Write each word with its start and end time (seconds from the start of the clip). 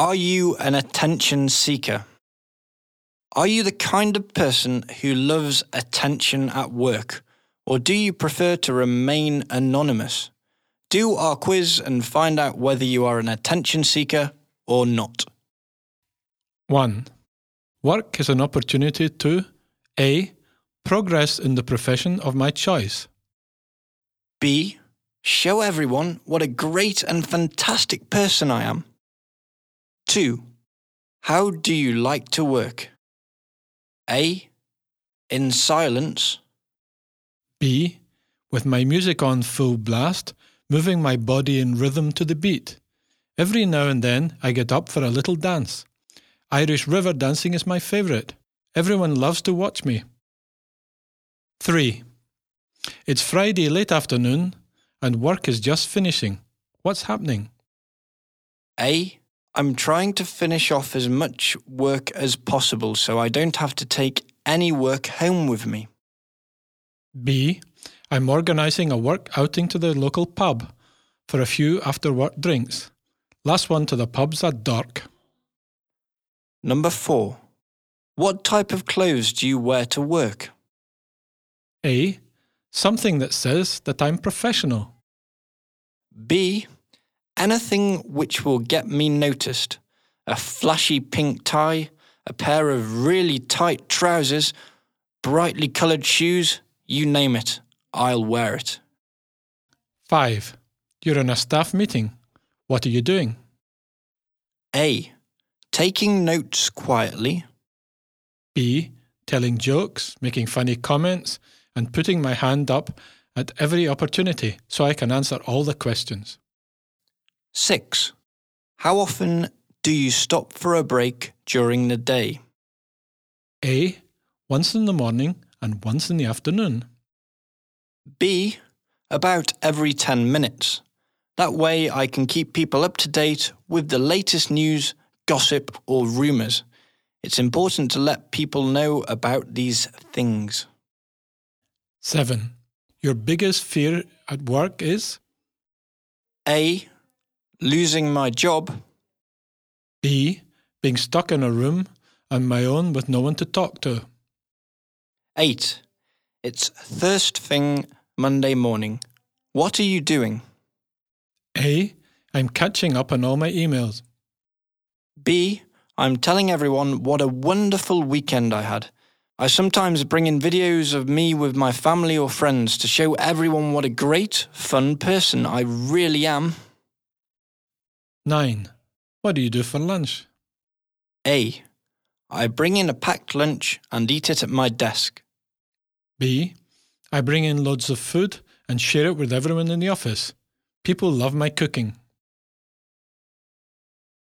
Are 0.00 0.14
you 0.14 0.56
an 0.56 0.74
attention 0.74 1.50
seeker? 1.50 2.06
Are 3.36 3.46
you 3.46 3.62
the 3.62 3.70
kind 3.70 4.16
of 4.16 4.32
person 4.32 4.82
who 5.02 5.12
loves 5.12 5.62
attention 5.74 6.48
at 6.48 6.72
work, 6.72 7.22
or 7.66 7.78
do 7.78 7.92
you 7.92 8.14
prefer 8.14 8.56
to 8.56 8.72
remain 8.72 9.44
anonymous? 9.50 10.30
Do 10.88 11.16
our 11.16 11.36
quiz 11.36 11.78
and 11.78 12.02
find 12.02 12.40
out 12.40 12.56
whether 12.56 12.82
you 12.82 13.04
are 13.04 13.18
an 13.18 13.28
attention 13.28 13.84
seeker 13.84 14.32
or 14.66 14.86
not. 14.86 15.26
1. 16.68 17.06
Work 17.82 18.18
is 18.20 18.30
an 18.30 18.40
opportunity 18.40 19.10
to 19.10 19.44
A. 19.98 20.32
Progress 20.82 21.38
in 21.38 21.56
the 21.56 21.62
profession 21.62 22.20
of 22.20 22.34
my 22.34 22.50
choice. 22.50 23.06
B. 24.40 24.78
Show 25.20 25.60
everyone 25.60 26.20
what 26.24 26.40
a 26.40 26.46
great 26.46 27.02
and 27.02 27.28
fantastic 27.28 28.08
person 28.08 28.50
I 28.50 28.62
am. 28.62 28.86
2. 30.10 30.42
How 31.20 31.50
do 31.50 31.72
you 31.72 31.94
like 31.94 32.30
to 32.30 32.44
work? 32.44 32.88
A. 34.10 34.48
In 35.28 35.52
silence. 35.52 36.40
B. 37.60 38.00
With 38.50 38.66
my 38.66 38.82
music 38.82 39.22
on 39.22 39.42
full 39.42 39.76
blast, 39.78 40.34
moving 40.68 41.00
my 41.00 41.16
body 41.16 41.60
in 41.60 41.76
rhythm 41.76 42.10
to 42.10 42.24
the 42.24 42.34
beat. 42.34 42.80
Every 43.38 43.64
now 43.64 43.86
and 43.86 44.02
then 44.02 44.36
I 44.42 44.50
get 44.50 44.72
up 44.72 44.88
for 44.88 45.04
a 45.04 45.10
little 45.10 45.36
dance. 45.36 45.84
Irish 46.50 46.88
river 46.88 47.12
dancing 47.12 47.54
is 47.54 47.64
my 47.64 47.78
favourite. 47.78 48.34
Everyone 48.74 49.14
loves 49.14 49.40
to 49.42 49.54
watch 49.54 49.84
me. 49.84 50.02
3. 51.60 52.02
It's 53.06 53.22
Friday 53.22 53.68
late 53.68 53.92
afternoon 53.92 54.56
and 55.00 55.22
work 55.22 55.46
is 55.46 55.60
just 55.60 55.86
finishing. 55.86 56.40
What's 56.82 57.04
happening? 57.04 57.50
A. 58.80 59.19
I'm 59.54 59.74
trying 59.74 60.12
to 60.14 60.24
finish 60.24 60.70
off 60.70 60.94
as 60.94 61.08
much 61.08 61.56
work 61.66 62.10
as 62.12 62.36
possible 62.36 62.94
so 62.94 63.18
I 63.18 63.28
don't 63.28 63.56
have 63.56 63.74
to 63.76 63.84
take 63.84 64.32
any 64.46 64.70
work 64.70 65.06
home 65.06 65.48
with 65.48 65.66
me. 65.66 65.88
B. 67.20 67.60
I'm 68.10 68.28
organising 68.28 68.92
a 68.92 68.96
work 68.96 69.28
outing 69.36 69.68
to 69.68 69.78
the 69.78 69.92
local 69.98 70.26
pub 70.26 70.72
for 71.28 71.40
a 71.40 71.46
few 71.46 71.80
after 71.82 72.12
work 72.12 72.34
drinks. 72.38 72.90
Last 73.44 73.70
one 73.70 73.86
to 73.86 73.96
the 73.96 74.06
pub's 74.06 74.44
at 74.44 74.62
dark. 74.62 75.02
Number 76.62 76.90
4. 76.90 77.38
What 78.16 78.44
type 78.44 78.72
of 78.72 78.84
clothes 78.84 79.32
do 79.32 79.48
you 79.48 79.58
wear 79.58 79.86
to 79.86 80.00
work? 80.00 80.50
A. 81.84 82.18
Something 82.70 83.18
that 83.18 83.32
says 83.32 83.80
that 83.80 84.02
I'm 84.02 84.18
professional. 84.18 84.94
B. 86.26 86.66
Anything 87.40 88.00
which 88.00 88.44
will 88.44 88.58
get 88.58 88.86
me 88.86 89.08
noticed. 89.08 89.78
A 90.26 90.36
flashy 90.36 91.00
pink 91.00 91.42
tie, 91.42 91.88
a 92.26 92.34
pair 92.34 92.68
of 92.68 93.06
really 93.06 93.38
tight 93.38 93.88
trousers, 93.88 94.52
brightly 95.22 95.66
coloured 95.66 96.04
shoes, 96.04 96.60
you 96.86 97.06
name 97.06 97.34
it, 97.34 97.62
I'll 97.94 98.22
wear 98.26 98.56
it. 98.56 98.80
5. 100.04 100.54
You're 101.02 101.18
in 101.18 101.30
a 101.30 101.34
staff 101.34 101.72
meeting. 101.72 102.12
What 102.66 102.84
are 102.84 102.90
you 102.90 103.00
doing? 103.00 103.36
A. 104.76 105.10
Taking 105.72 106.26
notes 106.26 106.68
quietly. 106.68 107.46
B. 108.54 108.92
Telling 109.24 109.56
jokes, 109.56 110.14
making 110.20 110.46
funny 110.46 110.76
comments, 110.76 111.38
and 111.74 111.90
putting 111.94 112.20
my 112.20 112.34
hand 112.34 112.70
up 112.70 113.00
at 113.34 113.52
every 113.58 113.88
opportunity 113.88 114.58
so 114.68 114.84
I 114.84 114.92
can 114.92 115.10
answer 115.10 115.36
all 115.46 115.64
the 115.64 115.72
questions. 115.72 116.36
6. 117.52 118.12
How 118.76 118.98
often 118.98 119.48
do 119.82 119.92
you 119.92 120.10
stop 120.10 120.52
for 120.52 120.74
a 120.74 120.84
break 120.84 121.32
during 121.46 121.88
the 121.88 121.96
day? 121.96 122.40
A. 123.64 123.98
Once 124.48 124.74
in 124.74 124.84
the 124.84 124.92
morning 124.92 125.36
and 125.60 125.84
once 125.84 126.10
in 126.10 126.16
the 126.16 126.24
afternoon. 126.24 126.84
B. 128.18 128.58
About 129.10 129.52
every 129.62 129.92
10 129.92 130.30
minutes. 130.30 130.82
That 131.36 131.54
way 131.54 131.90
I 131.90 132.06
can 132.06 132.26
keep 132.26 132.52
people 132.52 132.84
up 132.84 132.96
to 132.98 133.08
date 133.08 133.52
with 133.68 133.88
the 133.88 133.98
latest 133.98 134.50
news, 134.50 134.94
gossip, 135.26 135.76
or 135.86 136.06
rumours. 136.06 136.64
It's 137.22 137.38
important 137.38 137.90
to 137.92 137.98
let 137.98 138.30
people 138.30 138.64
know 138.64 139.02
about 139.08 139.54
these 139.54 139.86
things. 140.12 140.66
7. 142.00 142.52
Your 143.02 143.14
biggest 143.14 143.64
fear 143.64 144.04
at 144.28 144.42
work 144.42 144.80
is 144.80 145.18
A. 146.48 146.88
Losing 147.62 148.10
my 148.10 148.30
job. 148.30 148.80
B. 150.02 150.40
Being 150.82 150.96
stuck 150.96 151.30
in 151.30 151.42
a 151.42 151.50
room 151.50 151.88
on 152.30 152.46
my 152.46 152.64
own 152.64 152.94
with 152.94 153.06
no 153.06 153.20
one 153.20 153.34
to 153.34 153.44
talk 153.44 153.82
to. 153.82 154.06
8. 155.36 155.82
It's 156.42 156.70
first 156.70 157.36
thing 157.36 157.84
Monday 158.16 158.54
morning. 158.54 159.00
What 159.52 159.78
are 159.78 159.82
you 159.82 160.00
doing? 160.00 160.40
A. 161.58 161.94
I'm 162.32 162.48
catching 162.48 162.96
up 162.96 163.12
on 163.12 163.24
all 163.24 163.36
my 163.36 163.50
emails. 163.50 164.00
B. 165.22 165.62
I'm 165.98 166.16
telling 166.16 166.50
everyone 166.50 167.02
what 167.02 167.20
a 167.20 167.28
wonderful 167.28 168.02
weekend 168.02 168.54
I 168.54 168.62
had. 168.62 168.86
I 169.38 169.48
sometimes 169.48 170.04
bring 170.04 170.26
in 170.26 170.40
videos 170.40 170.94
of 170.94 171.10
me 171.10 171.34
with 171.34 171.54
my 171.56 171.72
family 171.72 172.16
or 172.16 172.30
friends 172.30 172.78
to 172.78 172.88
show 172.88 173.12
everyone 173.14 173.74
what 173.74 173.84
a 173.84 173.90
great, 173.90 174.46
fun 174.50 174.96
person 174.96 175.44
I 175.44 175.60
really 175.60 176.26
am. 176.26 176.54
9. 178.26 178.68
What 179.22 179.34
do 179.34 179.40
you 179.40 179.48
do 179.48 179.62
for 179.62 179.78
lunch? 179.78 180.26
A. 181.26 181.62
I 182.28 182.48
bring 182.48 182.76
in 182.76 182.90
a 182.90 182.94
packed 182.94 183.34
lunch 183.34 183.80
and 183.90 184.10
eat 184.10 184.28
it 184.28 184.42
at 184.42 184.50
my 184.50 184.68
desk. 184.68 185.22
B. 186.18 186.54
I 187.10 187.22
bring 187.22 187.44
in 187.44 187.64
loads 187.64 187.88
of 187.88 187.98
food 187.98 188.40
and 188.68 188.80
share 188.80 189.06
it 189.06 189.16
with 189.16 189.32
everyone 189.32 189.70
in 189.70 189.80
the 189.80 189.88
office. 189.88 190.34
People 190.84 191.10
love 191.10 191.34
my 191.34 191.48
cooking. 191.48 191.96